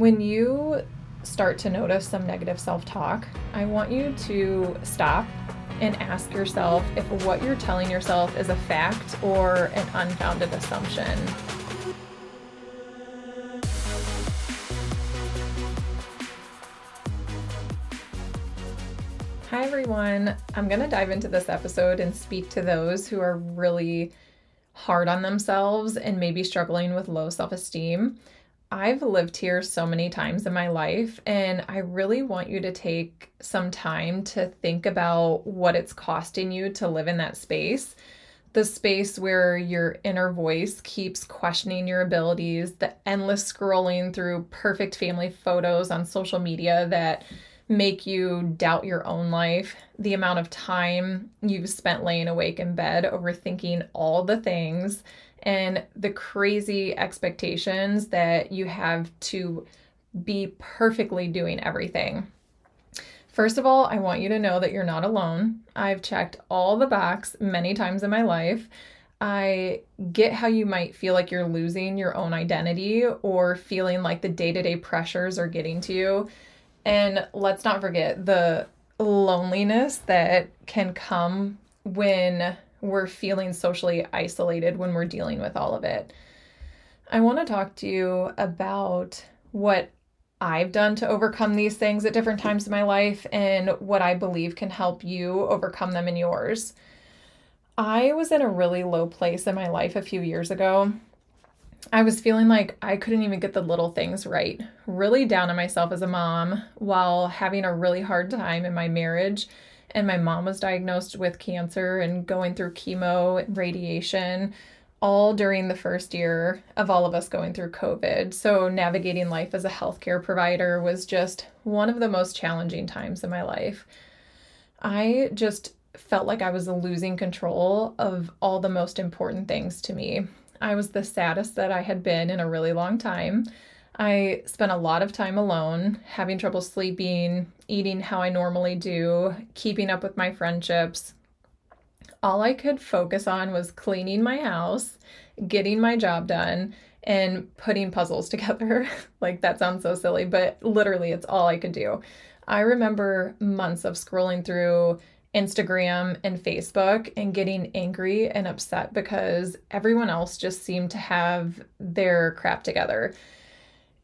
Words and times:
When 0.00 0.18
you 0.18 0.80
start 1.24 1.58
to 1.58 1.68
notice 1.68 2.08
some 2.08 2.26
negative 2.26 2.58
self 2.58 2.86
talk, 2.86 3.28
I 3.52 3.66
want 3.66 3.92
you 3.92 4.14
to 4.14 4.74
stop 4.82 5.26
and 5.82 5.94
ask 5.96 6.32
yourself 6.32 6.82
if 6.96 7.04
what 7.26 7.42
you're 7.42 7.54
telling 7.56 7.90
yourself 7.90 8.34
is 8.38 8.48
a 8.48 8.56
fact 8.56 9.22
or 9.22 9.66
an 9.74 9.86
unfounded 9.92 10.54
assumption. 10.54 11.18
Hi, 19.50 19.64
everyone. 19.64 20.34
I'm 20.54 20.66
going 20.66 20.80
to 20.80 20.88
dive 20.88 21.10
into 21.10 21.28
this 21.28 21.50
episode 21.50 22.00
and 22.00 22.16
speak 22.16 22.48
to 22.48 22.62
those 22.62 23.06
who 23.06 23.20
are 23.20 23.36
really 23.36 24.12
hard 24.72 25.08
on 25.08 25.20
themselves 25.20 25.98
and 25.98 26.18
maybe 26.18 26.42
struggling 26.42 26.94
with 26.94 27.06
low 27.06 27.28
self 27.28 27.52
esteem. 27.52 28.18
I've 28.72 29.02
lived 29.02 29.36
here 29.36 29.62
so 29.62 29.84
many 29.84 30.10
times 30.10 30.46
in 30.46 30.52
my 30.52 30.68
life, 30.68 31.20
and 31.26 31.64
I 31.68 31.78
really 31.78 32.22
want 32.22 32.48
you 32.48 32.60
to 32.60 32.70
take 32.70 33.32
some 33.40 33.72
time 33.72 34.22
to 34.24 34.46
think 34.46 34.86
about 34.86 35.44
what 35.44 35.74
it's 35.74 35.92
costing 35.92 36.52
you 36.52 36.70
to 36.74 36.86
live 36.86 37.08
in 37.08 37.16
that 37.16 37.36
space. 37.36 37.96
The 38.52 38.64
space 38.64 39.18
where 39.18 39.56
your 39.56 39.96
inner 40.04 40.32
voice 40.32 40.80
keeps 40.82 41.24
questioning 41.24 41.88
your 41.88 42.02
abilities, 42.02 42.74
the 42.74 42.94
endless 43.08 43.52
scrolling 43.52 44.14
through 44.14 44.46
perfect 44.50 44.94
family 44.94 45.30
photos 45.30 45.90
on 45.90 46.06
social 46.06 46.38
media 46.38 46.86
that 46.90 47.24
make 47.68 48.06
you 48.06 48.54
doubt 48.56 48.84
your 48.84 49.04
own 49.06 49.30
life, 49.32 49.74
the 49.98 50.14
amount 50.14 50.38
of 50.38 50.50
time 50.50 51.30
you've 51.42 51.68
spent 51.68 52.04
laying 52.04 52.28
awake 52.28 52.60
in 52.60 52.74
bed 52.74 53.04
overthinking 53.04 53.88
all 53.94 54.24
the 54.24 54.40
things 54.40 55.02
and 55.42 55.82
the 55.96 56.10
crazy 56.10 56.96
expectations 56.96 58.08
that 58.08 58.52
you 58.52 58.66
have 58.66 59.10
to 59.20 59.66
be 60.24 60.54
perfectly 60.58 61.28
doing 61.28 61.60
everything. 61.60 62.26
First 63.32 63.58
of 63.58 63.66
all, 63.66 63.86
I 63.86 63.96
want 63.96 64.20
you 64.20 64.28
to 64.30 64.38
know 64.38 64.58
that 64.60 64.72
you're 64.72 64.84
not 64.84 65.04
alone. 65.04 65.60
I've 65.76 66.02
checked 66.02 66.38
all 66.50 66.76
the 66.76 66.86
box 66.86 67.36
many 67.40 67.74
times 67.74 68.02
in 68.02 68.10
my 68.10 68.22
life. 68.22 68.68
I 69.20 69.82
get 70.12 70.32
how 70.32 70.48
you 70.48 70.66
might 70.66 70.96
feel 70.96 71.14
like 71.14 71.30
you're 71.30 71.46
losing 71.46 71.98
your 71.98 72.16
own 72.16 72.32
identity 72.32 73.04
or 73.04 73.54
feeling 73.54 74.02
like 74.02 74.22
the 74.22 74.28
day 74.28 74.52
to 74.52 74.62
day 74.62 74.76
pressures 74.76 75.38
are 75.38 75.46
getting 75.46 75.80
to 75.82 75.92
you. 75.92 76.28
And 76.84 77.28
let's 77.32 77.64
not 77.64 77.80
forget 77.80 78.24
the 78.24 78.66
loneliness 78.98 79.98
that 80.06 80.48
can 80.66 80.94
come 80.94 81.58
when 81.84 82.56
we're 82.80 83.06
feeling 83.06 83.52
socially 83.52 84.06
isolated 84.12 84.76
when 84.76 84.94
we're 84.94 85.04
dealing 85.04 85.40
with 85.40 85.56
all 85.56 85.74
of 85.74 85.84
it. 85.84 86.12
I 87.10 87.20
want 87.20 87.38
to 87.38 87.44
talk 87.44 87.74
to 87.76 87.86
you 87.86 88.32
about 88.38 89.24
what 89.52 89.90
I've 90.40 90.72
done 90.72 90.94
to 90.96 91.08
overcome 91.08 91.54
these 91.54 91.76
things 91.76 92.04
at 92.04 92.12
different 92.12 92.40
times 92.40 92.66
in 92.66 92.70
my 92.70 92.82
life 92.82 93.26
and 93.30 93.70
what 93.80 94.00
I 94.00 94.14
believe 94.14 94.56
can 94.56 94.70
help 94.70 95.04
you 95.04 95.40
overcome 95.46 95.92
them 95.92 96.08
in 96.08 96.16
yours. 96.16 96.72
I 97.76 98.12
was 98.12 98.32
in 98.32 98.42
a 98.42 98.48
really 98.48 98.84
low 98.84 99.06
place 99.06 99.46
in 99.46 99.54
my 99.54 99.68
life 99.68 99.96
a 99.96 100.02
few 100.02 100.20
years 100.20 100.50
ago. 100.50 100.92
I 101.92 102.02
was 102.02 102.20
feeling 102.20 102.48
like 102.48 102.76
I 102.82 102.96
couldn't 102.96 103.22
even 103.22 103.40
get 103.40 103.54
the 103.54 103.62
little 103.62 103.90
things 103.90 104.26
right, 104.26 104.60
really 104.86 105.24
down 105.24 105.50
on 105.50 105.56
myself 105.56 105.92
as 105.92 106.02
a 106.02 106.06
mom 106.06 106.62
while 106.76 107.28
having 107.28 107.64
a 107.64 107.74
really 107.74 108.02
hard 108.02 108.30
time 108.30 108.64
in 108.64 108.74
my 108.74 108.88
marriage 108.88 109.48
and 109.94 110.06
my 110.06 110.16
mom 110.16 110.44
was 110.44 110.60
diagnosed 110.60 111.16
with 111.16 111.38
cancer 111.38 112.00
and 112.00 112.26
going 112.26 112.54
through 112.54 112.74
chemo 112.74 113.42
and 113.42 113.56
radiation 113.56 114.54
all 115.02 115.32
during 115.32 115.68
the 115.68 115.76
first 115.76 116.12
year 116.12 116.62
of 116.76 116.90
all 116.90 117.06
of 117.06 117.14
us 117.14 117.28
going 117.28 117.54
through 117.54 117.70
COVID. 117.70 118.34
So, 118.34 118.68
navigating 118.68 119.30
life 119.30 119.54
as 119.54 119.64
a 119.64 119.70
healthcare 119.70 120.22
provider 120.22 120.82
was 120.82 121.06
just 121.06 121.46
one 121.64 121.88
of 121.88 122.00
the 122.00 122.08
most 122.08 122.36
challenging 122.36 122.86
times 122.86 123.24
in 123.24 123.30
my 123.30 123.42
life. 123.42 123.86
I 124.82 125.30
just 125.34 125.74
felt 125.96 126.26
like 126.26 126.42
I 126.42 126.50
was 126.50 126.68
losing 126.68 127.16
control 127.16 127.94
of 127.98 128.30
all 128.40 128.60
the 128.60 128.68
most 128.68 128.98
important 128.98 129.48
things 129.48 129.80
to 129.82 129.94
me. 129.94 130.26
I 130.60 130.74
was 130.74 130.90
the 130.90 131.04
saddest 131.04 131.56
that 131.56 131.72
I 131.72 131.80
had 131.80 132.02
been 132.02 132.30
in 132.30 132.40
a 132.40 132.48
really 132.48 132.72
long 132.72 132.98
time. 132.98 133.46
I 134.00 134.44
spent 134.46 134.72
a 134.72 134.78
lot 134.78 135.02
of 135.02 135.12
time 135.12 135.36
alone, 135.36 136.00
having 136.06 136.38
trouble 136.38 136.62
sleeping, 136.62 137.52
eating 137.68 138.00
how 138.00 138.22
I 138.22 138.30
normally 138.30 138.74
do, 138.74 139.34
keeping 139.52 139.90
up 139.90 140.02
with 140.02 140.16
my 140.16 140.32
friendships. 140.32 141.12
All 142.22 142.40
I 142.40 142.54
could 142.54 142.80
focus 142.80 143.26
on 143.26 143.52
was 143.52 143.70
cleaning 143.70 144.22
my 144.22 144.38
house, 144.38 144.96
getting 145.46 145.78
my 145.78 145.98
job 145.98 146.26
done, 146.26 146.74
and 147.04 147.54
putting 147.58 147.90
puzzles 147.90 148.28
together. 148.30 148.88
like 149.20 149.42
that 149.42 149.58
sounds 149.58 149.82
so 149.82 149.94
silly, 149.94 150.24
but 150.24 150.56
literally 150.62 151.12
it's 151.12 151.26
all 151.26 151.46
I 151.46 151.58
could 151.58 151.72
do. 151.72 152.00
I 152.48 152.60
remember 152.60 153.34
months 153.38 153.84
of 153.84 153.96
scrolling 153.96 154.42
through 154.42 154.98
Instagram 155.34 156.16
and 156.24 156.42
Facebook 156.42 157.12
and 157.18 157.34
getting 157.34 157.70
angry 157.74 158.30
and 158.30 158.48
upset 158.48 158.94
because 158.94 159.58
everyone 159.70 160.08
else 160.08 160.38
just 160.38 160.62
seemed 160.62 160.90
to 160.92 160.98
have 160.98 161.60
their 161.78 162.32
crap 162.38 162.64
together. 162.64 163.12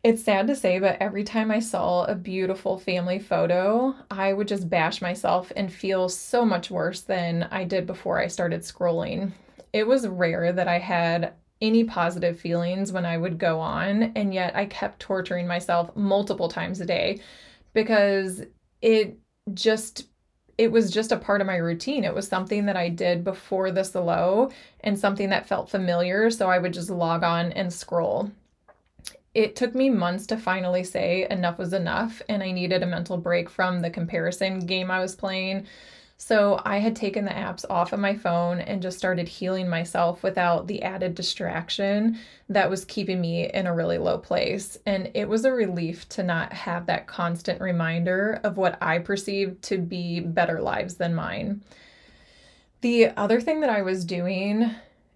It's 0.06 0.22
sad 0.22 0.46
to 0.46 0.54
say, 0.54 0.78
but 0.78 0.98
every 1.00 1.24
time 1.24 1.50
I 1.50 1.58
saw 1.58 2.04
a 2.04 2.14
beautiful 2.14 2.78
family 2.78 3.18
photo, 3.18 3.92
I 4.08 4.32
would 4.34 4.46
just 4.46 4.70
bash 4.70 5.02
myself 5.02 5.50
and 5.56 5.72
feel 5.72 6.08
so 6.08 6.44
much 6.44 6.70
worse 6.70 7.00
than 7.00 7.48
I 7.50 7.64
did 7.64 7.88
before 7.88 8.20
I 8.20 8.28
started 8.28 8.60
scrolling. 8.60 9.32
It 9.72 9.84
was 9.84 10.06
rare 10.06 10.52
that 10.52 10.68
I 10.68 10.78
had 10.78 11.32
any 11.60 11.82
positive 11.82 12.38
feelings 12.38 12.92
when 12.92 13.04
I 13.04 13.18
would 13.18 13.36
go 13.36 13.58
on, 13.58 14.12
and 14.14 14.32
yet 14.32 14.54
I 14.54 14.66
kept 14.66 15.00
torturing 15.00 15.48
myself 15.48 15.90
multiple 15.96 16.48
times 16.48 16.80
a 16.80 16.86
day 16.86 17.18
because 17.72 18.42
it 18.80 19.18
just 19.54 20.06
it 20.56 20.70
was 20.70 20.92
just 20.92 21.10
a 21.10 21.16
part 21.16 21.40
of 21.40 21.48
my 21.48 21.56
routine. 21.56 22.04
It 22.04 22.14
was 22.14 22.28
something 22.28 22.66
that 22.66 22.76
I 22.76 22.90
did 22.90 23.24
before 23.24 23.72
this 23.72 23.96
low 23.96 24.52
and 24.82 24.96
something 24.96 25.30
that 25.30 25.48
felt 25.48 25.68
familiar, 25.68 26.30
so 26.30 26.48
I 26.48 26.58
would 26.58 26.72
just 26.72 26.90
log 26.90 27.24
on 27.24 27.50
and 27.50 27.72
scroll 27.72 28.30
it 29.36 29.54
took 29.54 29.74
me 29.74 29.90
months 29.90 30.26
to 30.28 30.38
finally 30.38 30.82
say 30.82 31.26
enough 31.28 31.58
was 31.58 31.74
enough 31.74 32.22
and 32.26 32.42
I 32.42 32.52
needed 32.52 32.82
a 32.82 32.86
mental 32.86 33.18
break 33.18 33.50
from 33.50 33.82
the 33.82 33.90
comparison 33.90 34.60
game 34.60 34.90
I 34.90 34.98
was 34.98 35.14
playing. 35.14 35.66
So 36.16 36.62
I 36.64 36.78
had 36.78 36.96
taken 36.96 37.26
the 37.26 37.32
apps 37.32 37.62
off 37.68 37.92
of 37.92 38.00
my 38.00 38.16
phone 38.16 38.60
and 38.60 38.80
just 38.80 38.96
started 38.96 39.28
healing 39.28 39.68
myself 39.68 40.22
without 40.22 40.66
the 40.66 40.82
added 40.82 41.14
distraction 41.14 42.18
that 42.48 42.70
was 42.70 42.86
keeping 42.86 43.20
me 43.20 43.50
in 43.52 43.66
a 43.66 43.74
really 43.74 43.98
low 43.98 44.16
place. 44.16 44.78
And 44.86 45.10
it 45.12 45.28
was 45.28 45.44
a 45.44 45.52
relief 45.52 46.08
to 46.10 46.22
not 46.22 46.54
have 46.54 46.86
that 46.86 47.06
constant 47.06 47.60
reminder 47.60 48.40
of 48.42 48.56
what 48.56 48.82
I 48.82 49.00
perceived 49.00 49.60
to 49.64 49.76
be 49.76 50.20
better 50.20 50.62
lives 50.62 50.94
than 50.94 51.14
mine. 51.14 51.62
The 52.80 53.08
other 53.18 53.42
thing 53.42 53.60
that 53.60 53.68
I 53.68 53.82
was 53.82 54.06
doing 54.06 54.70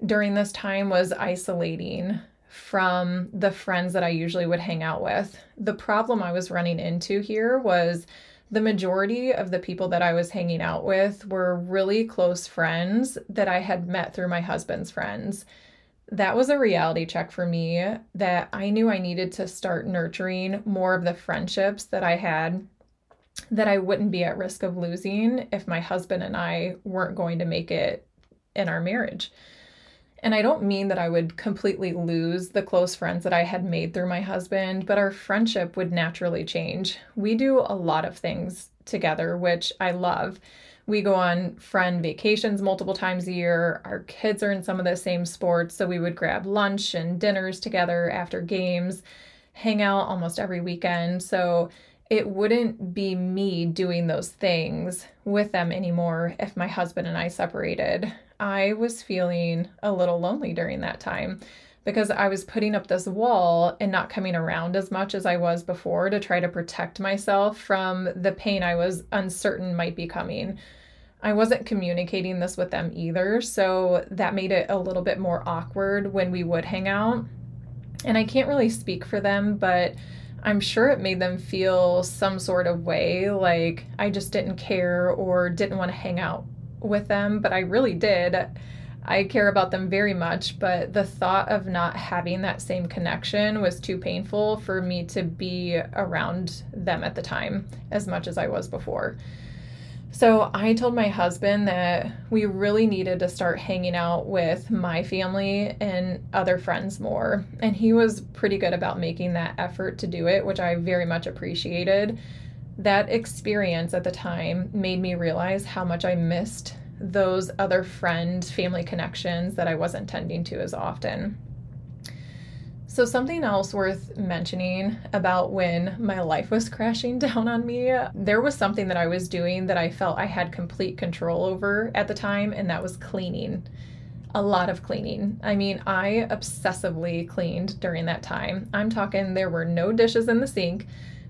during 0.05 0.35
this 0.35 0.53
time 0.53 0.91
was 0.91 1.11
isolating 1.15 2.21
from 2.51 3.29
the 3.33 3.53
friends 3.53 3.93
that 3.93 4.03
I 4.03 4.09
usually 4.09 4.45
would 4.45 4.59
hang 4.59 4.83
out 4.83 5.03
with. 5.03 5.39
The 5.57 5.73
problem 5.73 6.21
I 6.21 6.33
was 6.33 6.51
running 6.51 6.81
into 6.81 7.21
here 7.21 7.59
was 7.61 8.07
the 8.51 8.61
majority 8.61 9.33
of 9.33 9.53
the 9.53 9.61
people 9.61 9.87
that 9.91 10.03
I 10.03 10.15
was 10.15 10.31
hanging 10.31 10.61
out 10.61 10.85
with 10.85 11.25
were 11.27 11.55
really 11.61 12.05
close 12.05 12.49
friends 12.49 13.17
that 13.29 13.47
I 13.47 13.61
had 13.61 13.87
met 13.87 14.13
through 14.13 14.27
my 14.27 14.41
husband's 14.41 14.91
friends. 14.91 15.47
That 16.11 16.37
was 16.37 16.49
a 16.49 16.59
reality 16.59 17.07
check 17.07 17.31
for 17.31 17.47
me 17.47 17.85
that 18.17 18.49
I 18.53 18.71
knew 18.71 18.91
I 18.91 18.99
needed 18.99 19.31
to 19.35 19.47
start 19.47 19.87
nurturing 19.87 20.61
more 20.65 20.97
of 20.97 21.05
the 21.05 21.15
friendships 21.15 21.85
that 21.85 22.03
I 22.03 22.17
had 22.17 22.67
that 23.53 23.69
I 23.69 23.79
wouldn't 23.79 24.11
be 24.11 24.25
at 24.25 24.37
risk 24.37 24.65
of 24.65 24.77
losing 24.77 25.47
if 25.53 25.69
my 25.69 25.79
husband 25.79 26.25
and 26.25 26.37
I 26.37 26.75
weren't 26.83 27.15
going 27.15 27.39
to 27.39 27.45
make 27.45 27.71
it 27.71 28.09
in 28.57 28.69
our 28.69 28.81
marriage. 28.81 29.31
And 30.23 30.35
I 30.35 30.43
don't 30.43 30.63
mean 30.63 30.89
that 30.89 30.99
I 30.99 31.09
would 31.09 31.37
completely 31.37 31.93
lose 31.93 32.51
the 32.51 32.63
close 32.63 32.95
friends 32.95 33.25
that 33.25 33.33
I 33.33 33.43
had 33.43 33.65
made 33.65 33.95
through 33.95 34.09
my 34.09 34.21
husband, 34.21 34.85
but 34.85 34.99
our 34.99 35.11
friendship 35.11 35.77
would 35.77 35.93
naturally 35.93 36.45
change. 36.45 36.99
We 37.17 37.35
do 37.35 37.61
a 37.61 37.75
lot 37.75 38.05
of 38.05 38.19
things 38.19 38.69
together, 38.85 39.37
which 39.39 39.73
I 39.81 39.93
love. 39.93 40.39
We 40.87 41.01
go 41.01 41.15
on 41.15 41.57
friend 41.57 42.03
vacations 42.03 42.61
multiple 42.61 42.95
times 42.95 43.29
a 43.29 43.33
year. 43.33 43.81
Our 43.85 44.01
kids 44.01 44.43
are 44.43 44.53
in 44.53 44.63
some 44.63 44.79
of 44.79 44.85
the 44.85 44.97
same 44.97 45.25
sports, 45.25 45.75
so 45.75 45.87
we 45.87 46.01
would 46.01 46.17
grab 46.17 46.45
lunch 46.45 46.95
and 46.95 47.19
dinners 47.19 47.61
together 47.61 48.11
after 48.11 48.43
games, 48.43 49.03
hang 49.53 49.81
out 49.81 50.09
almost 50.09 50.39
every 50.39 50.61
weekend. 50.61 51.23
So 51.23 51.71
it 52.11 52.29
wouldn't 52.29 52.93
be 52.93 53.15
me 53.15 53.65
doing 53.67 54.07
those 54.07 54.31
things 54.31 55.07
with 55.25 55.53
them 55.53 55.71
anymore 55.71 56.35
if 56.41 56.57
my 56.57 56.67
husband 56.67 57.07
and 57.07 57.17
I 57.17 57.29
separated. 57.29 58.13
I 58.41 58.73
was 58.73 59.03
feeling 59.03 59.69
a 59.83 59.93
little 59.93 60.19
lonely 60.19 60.55
during 60.55 60.81
that 60.81 60.99
time 60.99 61.41
because 61.85 62.11
I 62.11 62.29
was 62.29 62.43
putting 62.43 62.75
up 62.75 62.87
this 62.87 63.07
wall 63.07 63.77
and 63.81 63.93
not 63.93 64.09
coming 64.09 64.35
around 64.35 64.77
as 64.77 64.91
much 64.91 65.15
as 65.15 65.27
I 65.27 65.37
was 65.37 65.63
before 65.63 66.09
to 66.09 66.19
try 66.19 66.41
to 66.41 66.49
protect 66.49 67.01
myself 67.01 67.59
from 67.59 68.09
the 68.17 68.33
pain 68.33 68.63
I 68.63 68.77
was 68.77 69.05
uncertain 69.13 69.77
might 69.77 69.95
be 69.95 70.07
coming. 70.07 70.59
I 71.23 71.35
wasn't 71.35 71.67
communicating 71.67 72.41
this 72.41 72.57
with 72.57 72.71
them 72.71 72.91
either, 72.95 73.43
so 73.43 74.07
that 74.11 74.35
made 74.35 74.53
it 74.53 74.67
a 74.71 74.79
little 74.79 75.03
bit 75.03 75.19
more 75.19 75.47
awkward 75.47 76.11
when 76.11 76.31
we 76.31 76.43
would 76.43 76.65
hang 76.65 76.89
out. 76.89 77.27
And 78.07 78.17
I 78.17 78.25
can't 78.25 78.49
really 78.49 78.71
speak 78.71 79.05
for 79.05 79.21
them, 79.21 79.59
but 79.59 79.97
I'm 80.43 80.61
sure 80.61 80.89
it 80.89 81.01
made 81.01 81.21
them 81.21 81.37
feel 81.37 82.03
some 82.03 82.39
sort 82.39 82.67
of 82.67 82.85
way, 82.85 83.31
like 83.31 83.85
I 83.99 84.09
just 84.09 84.33
didn't 84.33 84.57
care 84.57 85.11
or 85.11 85.51
didn't 85.51 85.77
want 85.77 85.91
to 85.91 85.97
hang 85.97 86.19
out 86.19 86.47
with 86.81 87.09
them, 87.09 87.41
but 87.41 87.53
I 87.53 87.61
really 87.61 87.95
did. 87.95 88.37
I 89.05 89.25
care 89.25 89.49
about 89.49 89.71
them 89.71 89.89
very 89.89 90.15
much, 90.15 90.59
but 90.59 90.93
the 90.93 91.05
thought 91.05 91.49
of 91.49 91.67
not 91.67 91.97
having 91.97 92.43
that 92.43 92.61
same 92.61 92.87
connection 92.87 93.61
was 93.61 93.81
too 93.81 93.97
painful 93.99 94.59
for 94.59 94.83
me 94.83 95.05
to 95.07 95.23
be 95.23 95.81
around 95.95 96.63
them 96.73 97.03
at 97.03 97.15
the 97.15 97.23
time 97.23 97.67
as 97.91 98.07
much 98.07 98.27
as 98.27 98.37
I 98.37 98.49
was 98.49 98.69
before. 98.69 99.17
So 100.13 100.51
I 100.53 100.75
told 100.75 100.95
my 100.95 101.09
husband 101.09 101.69
that 101.69 102.13
we 102.31 102.45
really 102.45 102.87
needed 102.87 103.21
to 103.21 103.29
start 103.29 103.59
hanging 103.59 103.95
out 103.95 104.27
with 104.27 104.71
my 104.71 105.03
family 105.05 105.77
and 105.81 106.23
other 106.33 106.59
friends 106.59 106.99
more. 106.99 107.45
And 107.61 107.77
he 107.77 107.93
was 107.93 108.21
pretty 108.21 108.59
good 108.59 108.75
about 108.75 108.99
making 108.99 109.35
that 109.35 109.55
effort 109.57 109.99
to 109.99 110.07
do 110.07 110.27
it, 110.27 110.45
which 110.45 110.59
I 110.59 110.75
very 110.75 111.07
much 111.07 111.27
appreciated. 111.27 112.19
That 112.81 113.11
experience 113.11 113.93
at 113.93 114.05
the 114.05 114.11
time 114.11 114.71
made 114.73 115.01
me 115.01 115.15
realize 115.15 115.67
how 115.67 115.85
much 115.85 116.07
I 116.07 116.15
missed 116.15 116.77
those 116.99 117.51
other 117.59 117.85
friend 117.85 118.43
family 118.43 118.85
connections 118.85 119.55
that 119.57 119.69
I 119.69 119.75
wasn't 119.75 120.09
tending 120.09 120.45
to 120.45 120.63
as 120.63 120.73
often. 120.73 121.37
So, 122.87 123.05
something 123.05 123.45
else 123.45 123.75
worth 123.75 124.17
mentioning 124.17 124.97
about 125.13 125.53
when 125.53 125.95
my 125.99 126.23
life 126.23 126.51
was 126.51 126.69
crashing 126.71 127.19
down 127.19 127.49
on 127.49 127.67
me, 127.67 127.95
there 128.15 128.41
was 128.41 128.55
something 128.55 128.89
that 128.89 128.97
I 128.97 129.09
was 129.09 129.29
doing 129.29 129.67
that 129.67 129.77
I 129.77 129.91
felt 129.91 130.19
I 130.19 130.25
had 130.25 130.51
complete 130.51 130.97
control 130.97 131.45
over 131.45 131.91
at 131.95 132.09
the 132.09 132.15
time, 132.15 132.55
and 132.55 132.71
that 132.71 132.83
was 132.83 132.97
cleaning. 132.97 133.63
A 134.35 134.41
lot 134.41 134.71
of 134.71 134.83
cleaning. 134.83 135.39
I 135.43 135.55
mean, 135.55 135.83
I 135.87 136.27
obsessively 136.31 137.29
cleaned 137.29 137.79
during 137.79 138.07
that 138.07 138.23
time. 138.23 138.71
I'm 138.73 138.89
talking, 138.89 139.35
there 139.35 139.51
were 139.51 139.67
no 139.67 139.93
dishes 139.93 140.29
in 140.29 140.41
the 140.41 140.47
sink. 140.47 140.87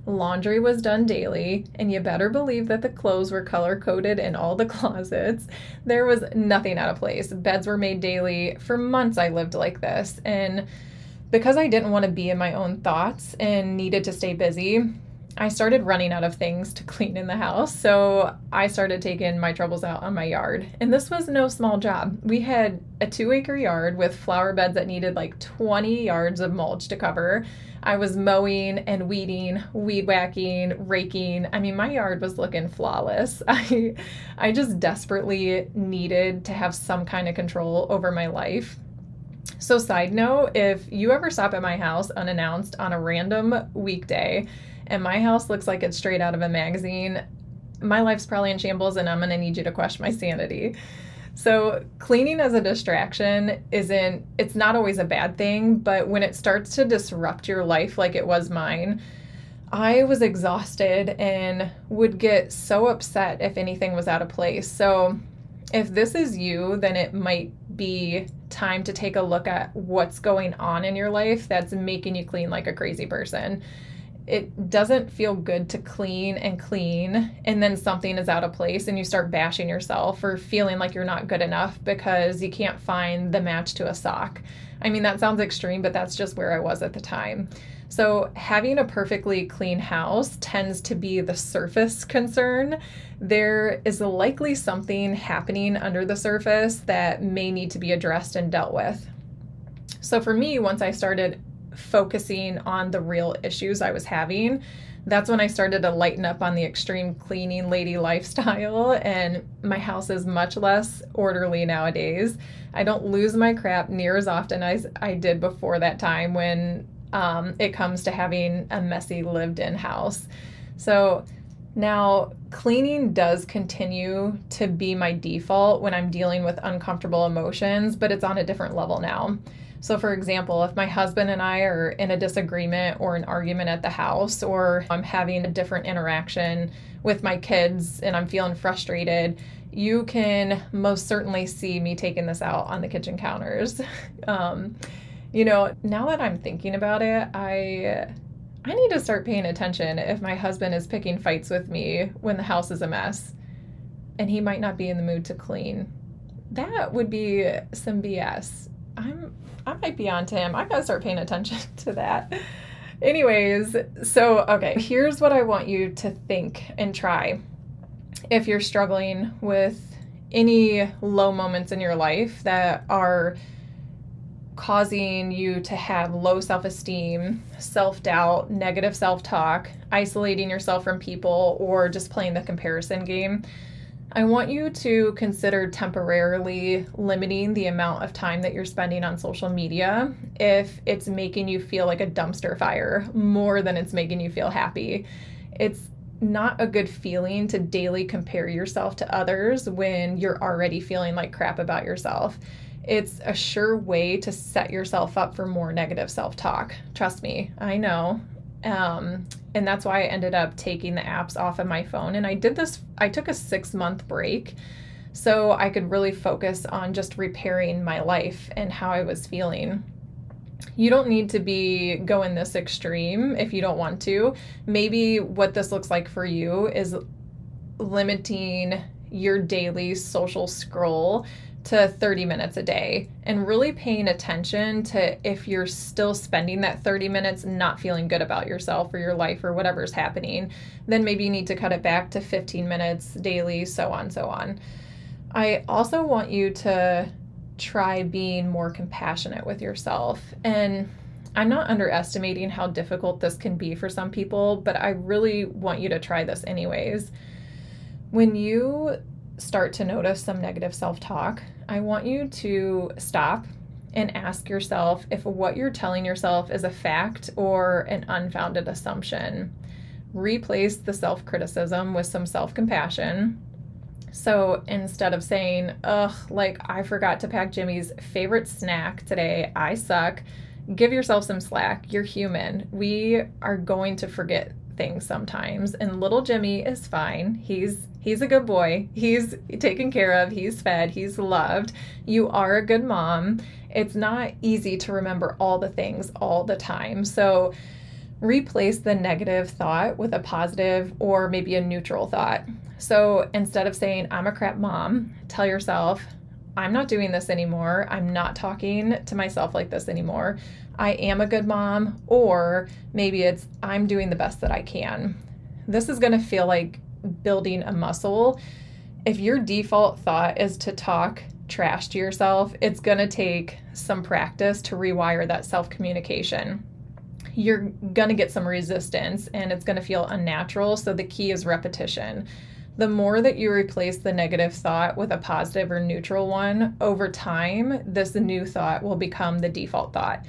Laundry 0.06 0.58
was 0.60 0.82
done 0.82 1.06
daily, 1.06 1.66
and 1.74 1.92
you 1.92 2.00
better 2.00 2.28
believe 2.28 2.68
that 2.68 2.82
the 2.82 2.88
clothes 2.88 3.30
were 3.30 3.42
color 3.42 3.78
coded 3.78 4.18
in 4.18 4.34
all 4.34 4.56
the 4.56 4.66
closets. 4.66 5.46
There 5.84 6.06
was 6.06 6.24
nothing 6.34 6.78
out 6.78 6.90
of 6.90 6.98
place. 6.98 7.28
Beds 7.28 7.66
were 7.66 7.76
made 7.76 8.00
daily. 8.00 8.56
For 8.60 8.76
months, 8.76 9.18
I 9.18 9.28
lived 9.28 9.54
like 9.54 9.80
this. 9.80 10.20
And 10.24 10.66
because 11.30 11.56
I 11.56 11.68
didn't 11.68 11.90
want 11.90 12.04
to 12.04 12.10
be 12.10 12.30
in 12.30 12.38
my 12.38 12.54
own 12.54 12.80
thoughts 12.80 13.34
and 13.38 13.76
needed 13.76 14.04
to 14.04 14.12
stay 14.12 14.34
busy, 14.34 14.82
I 15.36 15.48
started 15.48 15.84
running 15.84 16.12
out 16.12 16.24
of 16.24 16.34
things 16.34 16.74
to 16.74 16.84
clean 16.84 17.16
in 17.16 17.26
the 17.26 17.36
house. 17.36 17.74
So 17.74 18.36
I 18.52 18.66
started 18.66 19.00
taking 19.00 19.38
my 19.38 19.52
troubles 19.52 19.84
out 19.84 20.02
on 20.02 20.14
my 20.14 20.24
yard. 20.24 20.68
And 20.80 20.92
this 20.92 21.08
was 21.08 21.28
no 21.28 21.48
small 21.48 21.78
job. 21.78 22.18
We 22.22 22.40
had 22.40 22.80
a 23.00 23.06
two 23.06 23.32
acre 23.32 23.56
yard 23.56 23.96
with 23.96 24.16
flower 24.16 24.52
beds 24.52 24.74
that 24.74 24.86
needed 24.86 25.14
like 25.14 25.38
20 25.38 26.04
yards 26.04 26.40
of 26.40 26.52
mulch 26.52 26.88
to 26.88 26.96
cover. 26.96 27.46
I 27.82 27.96
was 27.96 28.16
mowing 28.16 28.80
and 28.80 29.08
weeding, 29.08 29.62
weed 29.72 30.06
whacking, 30.06 30.86
raking. 30.86 31.46
I 31.52 31.60
mean, 31.60 31.76
my 31.76 31.92
yard 31.92 32.20
was 32.20 32.36
looking 32.36 32.68
flawless. 32.68 33.42
I 33.48 33.94
I 34.36 34.52
just 34.52 34.78
desperately 34.78 35.70
needed 35.74 36.44
to 36.46 36.52
have 36.52 36.74
some 36.74 37.06
kind 37.06 37.28
of 37.28 37.34
control 37.34 37.86
over 37.88 38.10
my 38.10 38.26
life. 38.26 38.78
So 39.58 39.78
side 39.78 40.12
note, 40.12 40.54
if 40.54 40.90
you 40.92 41.12
ever 41.12 41.30
stop 41.30 41.54
at 41.54 41.62
my 41.62 41.76
house 41.76 42.10
unannounced 42.10 42.76
on 42.78 42.92
a 42.92 43.00
random 43.00 43.70
weekday 43.72 44.46
and 44.90 45.02
my 45.02 45.20
house 45.20 45.48
looks 45.48 45.66
like 45.66 45.82
it's 45.82 45.96
straight 45.96 46.20
out 46.20 46.34
of 46.34 46.42
a 46.42 46.48
magazine, 46.48 47.22
my 47.80 48.02
life's 48.02 48.26
probably 48.26 48.50
in 48.50 48.58
shambles 48.58 48.96
and 48.96 49.08
I'm 49.08 49.18
going 49.18 49.30
to 49.30 49.38
need 49.38 49.56
you 49.56 49.64
to 49.64 49.72
question 49.72 50.02
my 50.02 50.10
sanity. 50.10 50.76
So, 51.34 51.84
cleaning 51.98 52.40
as 52.40 52.52
a 52.52 52.60
distraction 52.60 53.62
isn't, 53.70 54.26
it's 54.36 54.56
not 54.56 54.76
always 54.76 54.98
a 54.98 55.04
bad 55.04 55.38
thing, 55.38 55.76
but 55.76 56.08
when 56.08 56.22
it 56.22 56.34
starts 56.34 56.74
to 56.74 56.84
disrupt 56.84 57.48
your 57.48 57.64
life 57.64 57.96
like 57.96 58.14
it 58.16 58.26
was 58.26 58.50
mine, 58.50 59.00
I 59.72 60.02
was 60.02 60.22
exhausted 60.22 61.10
and 61.20 61.70
would 61.88 62.18
get 62.18 62.52
so 62.52 62.88
upset 62.88 63.40
if 63.40 63.56
anything 63.56 63.92
was 63.92 64.08
out 64.08 64.22
of 64.22 64.28
place. 64.28 64.70
So, 64.70 65.18
if 65.72 65.88
this 65.88 66.16
is 66.16 66.36
you, 66.36 66.76
then 66.78 66.96
it 66.96 67.14
might 67.14 67.52
be 67.76 68.26
time 68.50 68.82
to 68.82 68.92
take 68.92 69.14
a 69.14 69.22
look 69.22 69.46
at 69.46 69.74
what's 69.74 70.18
going 70.18 70.52
on 70.54 70.84
in 70.84 70.96
your 70.96 71.10
life 71.10 71.46
that's 71.46 71.72
making 71.72 72.16
you 72.16 72.24
clean 72.26 72.50
like 72.50 72.66
a 72.66 72.72
crazy 72.72 73.06
person 73.06 73.62
it 74.30 74.70
doesn't 74.70 75.10
feel 75.10 75.34
good 75.34 75.68
to 75.68 75.78
clean 75.78 76.36
and 76.36 76.58
clean 76.58 77.32
and 77.44 77.60
then 77.60 77.76
something 77.76 78.16
is 78.16 78.28
out 78.28 78.44
of 78.44 78.52
place 78.52 78.86
and 78.86 78.96
you 78.96 79.02
start 79.02 79.28
bashing 79.28 79.68
yourself 79.68 80.22
or 80.22 80.36
feeling 80.36 80.78
like 80.78 80.94
you're 80.94 81.04
not 81.04 81.26
good 81.26 81.42
enough 81.42 81.82
because 81.82 82.40
you 82.40 82.48
can't 82.48 82.78
find 82.78 83.34
the 83.34 83.40
match 83.40 83.74
to 83.74 83.88
a 83.88 83.94
sock. 83.94 84.40
I 84.82 84.88
mean, 84.88 85.02
that 85.02 85.18
sounds 85.18 85.40
extreme, 85.40 85.82
but 85.82 85.92
that's 85.92 86.14
just 86.14 86.36
where 86.36 86.52
I 86.52 86.60
was 86.60 86.80
at 86.80 86.92
the 86.92 87.00
time. 87.00 87.48
So, 87.88 88.30
having 88.36 88.78
a 88.78 88.84
perfectly 88.84 89.46
clean 89.46 89.80
house 89.80 90.38
tends 90.40 90.80
to 90.82 90.94
be 90.94 91.20
the 91.20 91.34
surface 91.34 92.04
concern. 92.04 92.78
There 93.20 93.82
is 93.84 94.00
likely 94.00 94.54
something 94.54 95.12
happening 95.12 95.76
under 95.76 96.04
the 96.04 96.14
surface 96.14 96.76
that 96.86 97.24
may 97.24 97.50
need 97.50 97.72
to 97.72 97.80
be 97.80 97.90
addressed 97.90 98.36
and 98.36 98.52
dealt 98.52 98.72
with. 98.72 99.08
So, 100.00 100.20
for 100.20 100.32
me, 100.32 100.60
once 100.60 100.82
I 100.82 100.92
started 100.92 101.42
focusing 101.74 102.58
on 102.58 102.90
the 102.90 103.00
real 103.00 103.34
issues 103.42 103.82
I 103.82 103.90
was 103.90 104.04
having, 104.04 104.62
that's 105.06 105.30
when 105.30 105.40
I 105.40 105.46
started 105.46 105.82
to 105.82 105.90
lighten 105.90 106.24
up 106.24 106.42
on 106.42 106.54
the 106.54 106.64
extreme 106.64 107.14
cleaning 107.14 107.70
lady 107.70 107.96
lifestyle, 107.98 108.92
and 109.02 109.42
my 109.62 109.78
house 109.78 110.10
is 110.10 110.26
much 110.26 110.56
less 110.56 111.02
orderly 111.14 111.64
nowadays. 111.64 112.36
I 112.74 112.84
don't 112.84 113.06
lose 113.06 113.34
my 113.34 113.54
crap 113.54 113.88
near 113.88 114.16
as 114.16 114.28
often 114.28 114.62
as 114.62 114.86
I 115.00 115.14
did 115.14 115.40
before 115.40 115.78
that 115.78 115.98
time 115.98 116.34
when 116.34 116.86
um, 117.12 117.54
it 117.58 117.70
comes 117.70 118.04
to 118.04 118.10
having 118.10 118.66
a 118.70 118.80
messy 118.80 119.22
lived 119.22 119.58
in 119.58 119.74
house. 119.74 120.28
So 120.76 121.24
now, 121.74 122.32
cleaning 122.50 123.12
does 123.12 123.44
continue 123.44 124.36
to 124.50 124.66
be 124.66 124.94
my 124.94 125.12
default 125.12 125.82
when 125.82 125.94
I'm 125.94 126.10
dealing 126.10 126.44
with 126.44 126.58
uncomfortable 126.62 127.26
emotions, 127.26 127.94
but 127.94 128.10
it's 128.10 128.24
on 128.24 128.38
a 128.38 128.44
different 128.44 128.74
level 128.74 129.00
now. 129.00 129.38
So, 129.80 129.98
for 129.98 130.12
example, 130.12 130.62
if 130.64 130.76
my 130.76 130.86
husband 130.86 131.30
and 131.30 131.40
I 131.40 131.60
are 131.60 131.90
in 131.90 132.10
a 132.10 132.16
disagreement 132.16 133.00
or 133.00 133.16
an 133.16 133.24
argument 133.24 133.70
at 133.70 133.82
the 133.82 133.88
house, 133.88 134.42
or 134.42 134.84
I'm 134.90 135.02
having 135.02 135.44
a 135.46 135.48
different 135.48 135.86
interaction 135.86 136.70
with 137.02 137.22
my 137.22 137.38
kids 137.38 138.00
and 138.00 138.14
I'm 138.14 138.26
feeling 138.26 138.54
frustrated, 138.54 139.40
you 139.72 140.04
can 140.04 140.62
most 140.72 141.06
certainly 141.06 141.46
see 141.46 141.80
me 141.80 141.94
taking 141.94 142.26
this 142.26 142.42
out 142.42 142.66
on 142.66 142.82
the 142.82 142.88
kitchen 142.88 143.16
counters. 143.16 143.80
um, 144.28 144.74
you 145.32 145.44
know, 145.44 145.74
now 145.82 146.06
that 146.06 146.20
I'm 146.20 146.38
thinking 146.38 146.74
about 146.74 147.02
it, 147.02 147.28
I. 147.32 148.12
I 148.64 148.74
need 148.74 148.90
to 148.90 149.00
start 149.00 149.24
paying 149.24 149.46
attention 149.46 149.98
if 149.98 150.20
my 150.20 150.34
husband 150.34 150.74
is 150.74 150.86
picking 150.86 151.18
fights 151.18 151.48
with 151.48 151.68
me 151.68 152.12
when 152.20 152.36
the 152.36 152.42
house 152.42 152.70
is 152.70 152.82
a 152.82 152.86
mess 152.86 153.34
and 154.18 154.28
he 154.28 154.40
might 154.40 154.60
not 154.60 154.76
be 154.76 154.90
in 154.90 154.98
the 154.98 155.02
mood 155.02 155.24
to 155.26 155.34
clean. 155.34 155.90
That 156.50 156.92
would 156.92 157.08
be 157.08 157.50
some 157.72 158.02
BS. 158.02 158.68
I'm 158.96 159.34
I 159.66 159.74
might 159.74 159.96
be 159.96 160.08
on 160.08 160.26
to 160.26 160.36
him. 160.36 160.54
I 160.54 160.64
gotta 160.64 160.82
start 160.82 161.02
paying 161.02 161.18
attention 161.18 161.58
to 161.78 161.92
that. 161.92 162.32
Anyways, 163.02 163.76
so 164.02 164.40
okay, 164.40 164.74
here's 164.78 165.20
what 165.20 165.32
I 165.32 165.42
want 165.42 165.68
you 165.68 165.90
to 165.90 166.10
think 166.10 166.64
and 166.76 166.94
try. 166.94 167.40
If 168.30 168.46
you're 168.46 168.60
struggling 168.60 169.32
with 169.40 169.80
any 170.32 170.90
low 171.00 171.32
moments 171.32 171.72
in 171.72 171.80
your 171.80 171.96
life 171.96 172.42
that 172.44 172.84
are 172.88 173.36
causing 174.60 175.32
you 175.32 175.58
to 175.58 175.74
have 175.74 176.12
low 176.12 176.38
self 176.38 176.66
esteem, 176.66 177.42
self 177.58 178.02
doubt, 178.02 178.50
negative 178.50 178.94
self 178.94 179.22
talk, 179.22 179.70
isolating 179.90 180.50
yourself 180.50 180.84
from 180.84 180.98
people, 180.98 181.56
or 181.58 181.88
just 181.88 182.10
playing 182.10 182.34
the 182.34 182.42
comparison 182.42 183.06
game, 183.06 183.42
I 184.12 184.24
want 184.24 184.50
you 184.50 184.68
to 184.68 185.14
consider 185.14 185.70
temporarily 185.70 186.86
limiting 186.94 187.54
the 187.54 187.68
amount 187.68 188.04
of 188.04 188.12
time 188.12 188.42
that 188.42 188.52
you're 188.52 188.66
spending 188.66 189.02
on 189.02 189.16
social 189.16 189.48
media 189.48 190.12
if 190.38 190.78
it's 190.84 191.08
making 191.08 191.48
you 191.48 191.58
feel 191.58 191.86
like 191.86 192.02
a 192.02 192.06
dumpster 192.06 192.58
fire 192.58 193.08
more 193.14 193.62
than 193.62 193.78
it's 193.78 193.94
making 193.94 194.20
you 194.20 194.28
feel 194.28 194.50
happy. 194.50 195.06
It's 195.58 195.80
not 196.20 196.60
a 196.60 196.66
good 196.66 196.90
feeling 196.90 197.48
to 197.48 197.58
daily 197.58 198.04
compare 198.04 198.46
yourself 198.46 198.96
to 198.96 199.14
others 199.14 199.70
when 199.70 200.18
you're 200.18 200.42
already 200.42 200.80
feeling 200.80 201.14
like 201.14 201.32
crap 201.32 201.58
about 201.58 201.86
yourself. 201.86 202.38
It's 202.84 203.20
a 203.24 203.34
sure 203.34 203.76
way 203.76 204.16
to 204.18 204.32
set 204.32 204.70
yourself 204.70 205.18
up 205.18 205.34
for 205.34 205.46
more 205.46 205.72
negative 205.72 206.10
self 206.10 206.36
talk. 206.36 206.74
Trust 206.94 207.22
me, 207.22 207.50
I 207.58 207.76
know. 207.76 208.20
Um, 208.64 209.26
and 209.54 209.66
that's 209.66 209.84
why 209.84 210.02
I 210.02 210.06
ended 210.06 210.34
up 210.34 210.56
taking 210.56 210.94
the 210.94 211.00
apps 211.00 211.36
off 211.36 211.58
of 211.58 211.66
my 211.66 211.82
phone. 211.82 212.14
And 212.14 212.26
I 212.26 212.34
did 212.34 212.56
this, 212.56 212.80
I 212.98 213.08
took 213.08 213.28
a 213.28 213.34
six 213.34 213.74
month 213.74 214.06
break 214.06 214.54
so 215.12 215.52
I 215.52 215.70
could 215.70 215.90
really 215.90 216.12
focus 216.12 216.66
on 216.66 216.92
just 216.94 217.18
repairing 217.18 217.82
my 217.82 218.00
life 218.00 218.50
and 218.56 218.72
how 218.72 218.90
I 218.90 219.02
was 219.02 219.26
feeling. 219.26 219.82
You 220.76 220.90
don't 220.90 221.08
need 221.08 221.30
to 221.30 221.40
be 221.40 221.96
going 221.96 222.34
this 222.34 222.54
extreme 222.54 223.34
if 223.36 223.52
you 223.52 223.60
don't 223.60 223.78
want 223.78 224.00
to. 224.02 224.34
Maybe 224.66 225.18
what 225.18 225.54
this 225.54 225.72
looks 225.72 225.90
like 225.90 226.08
for 226.08 226.24
you 226.24 226.68
is 226.68 226.96
limiting 227.78 228.82
your 229.10 229.40
daily 229.40 229.94
social 229.94 230.46
scroll 230.46 231.26
to 231.62 231.88
30 231.88 232.24
minutes 232.24 232.56
a 232.56 232.62
day 232.62 233.08
and 233.24 233.46
really 233.46 233.72
paying 233.72 234.08
attention 234.08 234.82
to 234.82 235.18
if 235.28 235.46
you're 235.46 235.66
still 235.66 236.14
spending 236.14 236.62
that 236.62 236.82
30 236.82 237.08
minutes 237.08 237.44
not 237.44 237.78
feeling 237.78 238.08
good 238.08 238.22
about 238.22 238.46
yourself 238.46 238.92
or 238.94 238.98
your 238.98 239.14
life 239.14 239.44
or 239.44 239.52
whatever's 239.52 239.92
happening, 239.92 240.50
then 240.86 241.04
maybe 241.04 241.24
you 241.24 241.30
need 241.30 241.46
to 241.46 241.54
cut 241.54 241.72
it 241.72 241.82
back 241.82 242.10
to 242.10 242.20
15 242.20 242.66
minutes 242.66 243.14
daily, 243.14 243.64
so 243.64 243.92
on, 243.92 244.10
so 244.10 244.28
on. 244.28 244.58
I 245.32 245.64
also 245.68 246.02
want 246.02 246.30
you 246.30 246.50
to 246.50 247.08
try 247.58 248.02
being 248.02 248.48
more 248.48 248.70
compassionate 248.70 249.44
with 249.46 249.60
yourself. 249.60 250.20
And 250.42 250.88
I'm 251.36 251.50
not 251.50 251.68
underestimating 251.68 252.50
how 252.50 252.68
difficult 252.68 253.20
this 253.20 253.36
can 253.36 253.56
be 253.56 253.74
for 253.74 253.88
some 253.88 254.10
people, 254.10 254.56
but 254.56 254.80
I 254.80 254.90
really 254.90 255.44
want 255.44 255.80
you 255.80 255.90
to 255.90 256.00
try 256.00 256.24
this 256.24 256.42
anyways. 256.46 257.12
When 258.10 258.34
you 258.34 258.96
start 259.40 259.72
to 259.74 259.84
notice 259.84 260.22
some 260.22 260.40
negative 260.40 260.74
self 260.74 261.00
talk, 261.00 261.42
I 261.68 261.80
want 261.80 262.06
you 262.06 262.28
to 262.28 262.90
stop 262.98 263.46
and 263.94 264.16
ask 264.16 264.48
yourself 264.48 265.04
if 265.10 265.24
what 265.24 265.56
you're 265.56 265.70
telling 265.70 266.04
yourself 266.04 266.50
is 266.50 266.64
a 266.64 266.70
fact 266.70 267.30
or 267.36 267.82
an 267.82 268.04
unfounded 268.08 268.68
assumption. 268.68 269.54
Replace 270.12 270.76
the 270.76 270.92
self 270.92 271.24
criticism 271.24 271.94
with 271.94 272.06
some 272.06 272.26
self 272.26 272.54
compassion 272.54 273.40
so 274.12 274.62
instead 274.66 275.14
of 275.14 275.22
saying, 275.22 275.72
ugh, 275.84 276.14
like 276.30 276.58
I 276.68 276.82
forgot 276.82 277.20
to 277.20 277.28
pack 277.28 277.52
Jimmy's 277.52 277.92
favorite 278.12 278.48
snack 278.48 279.04
today, 279.06 279.52
I 279.54 279.74
suck, 279.74 280.22
give 280.74 280.92
yourself 280.92 281.24
some 281.24 281.40
slack. 281.40 281.92
You're 281.92 282.02
human. 282.02 282.68
We 282.72 283.22
are 283.42 283.56
going 283.56 283.96
to 283.96 284.08
forget 284.08 284.52
things 284.76 285.06
sometimes 285.06 285.74
and 285.74 286.00
little 286.00 286.22
Jimmy 286.22 286.62
is 286.62 286.86
fine. 286.86 287.34
He's 287.34 287.86
he's 288.00 288.22
a 288.22 288.26
good 288.26 288.46
boy. 288.46 288.88
He's 288.94 289.36
taken 289.58 289.92
care 289.92 290.12
of, 290.12 290.32
he's 290.32 290.60
fed, 290.60 290.90
he's 290.90 291.18
loved. 291.18 291.72
You 292.06 292.28
are 292.28 292.56
a 292.56 292.66
good 292.66 292.84
mom. 292.84 293.40
It's 293.70 293.94
not 293.94 294.32
easy 294.42 294.76
to 294.78 294.92
remember 294.92 295.36
all 295.38 295.58
the 295.58 295.68
things 295.68 296.10
all 296.16 296.44
the 296.44 296.56
time. 296.56 297.04
So 297.04 297.52
replace 298.20 298.78
the 298.78 298.94
negative 298.94 299.50
thought 299.50 299.96
with 299.96 300.12
a 300.12 300.18
positive 300.18 300.92
or 300.98 301.28
maybe 301.28 301.54
a 301.54 301.60
neutral 301.60 302.06
thought. 302.06 302.44
So 302.78 303.28
instead 303.34 303.66
of 303.66 303.76
saying, 303.76 304.08
I'm 304.10 304.26
a 304.26 304.32
crap 304.32 304.56
mom, 304.56 305.12
tell 305.28 305.46
yourself, 305.46 306.02
I'm 306.56 306.72
not 306.72 306.88
doing 306.88 307.12
this 307.12 307.30
anymore. 307.30 307.86
I'm 307.90 308.12
not 308.12 308.34
talking 308.34 308.96
to 309.04 309.14
myself 309.14 309.54
like 309.54 309.70
this 309.70 309.88
anymore. 309.88 310.38
I 310.78 310.92
am 310.92 311.20
a 311.20 311.26
good 311.26 311.46
mom. 311.46 312.02
Or 312.06 312.68
maybe 312.92 313.22
it's, 313.22 313.46
I'm 313.62 313.86
doing 313.86 314.10
the 314.10 314.16
best 314.16 314.40
that 314.40 314.50
I 314.50 314.62
can. 314.62 315.16
This 315.68 315.88
is 315.88 315.98
going 315.98 316.12
to 316.12 316.18
feel 316.18 316.46
like 316.46 316.80
building 317.22 317.62
a 317.62 317.72
muscle. 317.72 318.40
If 319.06 319.18
your 319.18 319.38
default 319.38 319.98
thought 320.00 320.40
is 320.40 320.56
to 320.58 320.72
talk 320.72 321.22
trash 321.48 321.88
to 321.88 321.98
yourself, 321.98 322.54
it's 322.60 322.80
going 322.80 322.98
to 322.98 323.08
take 323.08 323.58
some 323.72 324.02
practice 324.02 324.62
to 324.62 324.76
rewire 324.76 325.26
that 325.26 325.44
self 325.44 325.70
communication. 325.70 326.64
You're 327.34 327.70
going 327.92 328.08
to 328.08 328.14
get 328.14 328.30
some 328.30 328.46
resistance 328.46 329.28
and 329.28 329.52
it's 329.52 329.64
going 329.64 329.76
to 329.76 329.82
feel 329.82 330.06
unnatural. 330.06 330.76
So 330.76 330.92
the 330.92 331.04
key 331.04 331.30
is 331.30 331.46
repetition 331.46 332.26
the 332.80 332.88
more 332.88 333.20
that 333.20 333.36
you 333.36 333.52
replace 333.52 333.98
the 333.98 334.12
negative 334.12 334.54
thought 334.54 334.96
with 334.96 335.12
a 335.12 335.18
positive 335.18 335.70
or 335.70 335.80
neutral 335.80 336.28
one, 336.28 336.76
over 336.80 337.10
time, 337.10 337.82
this 337.84 338.14
new 338.14 338.46
thought 338.46 338.82
will 338.82 338.96
become 338.96 339.38
the 339.38 339.50
default 339.50 339.92
thought. 339.92 340.24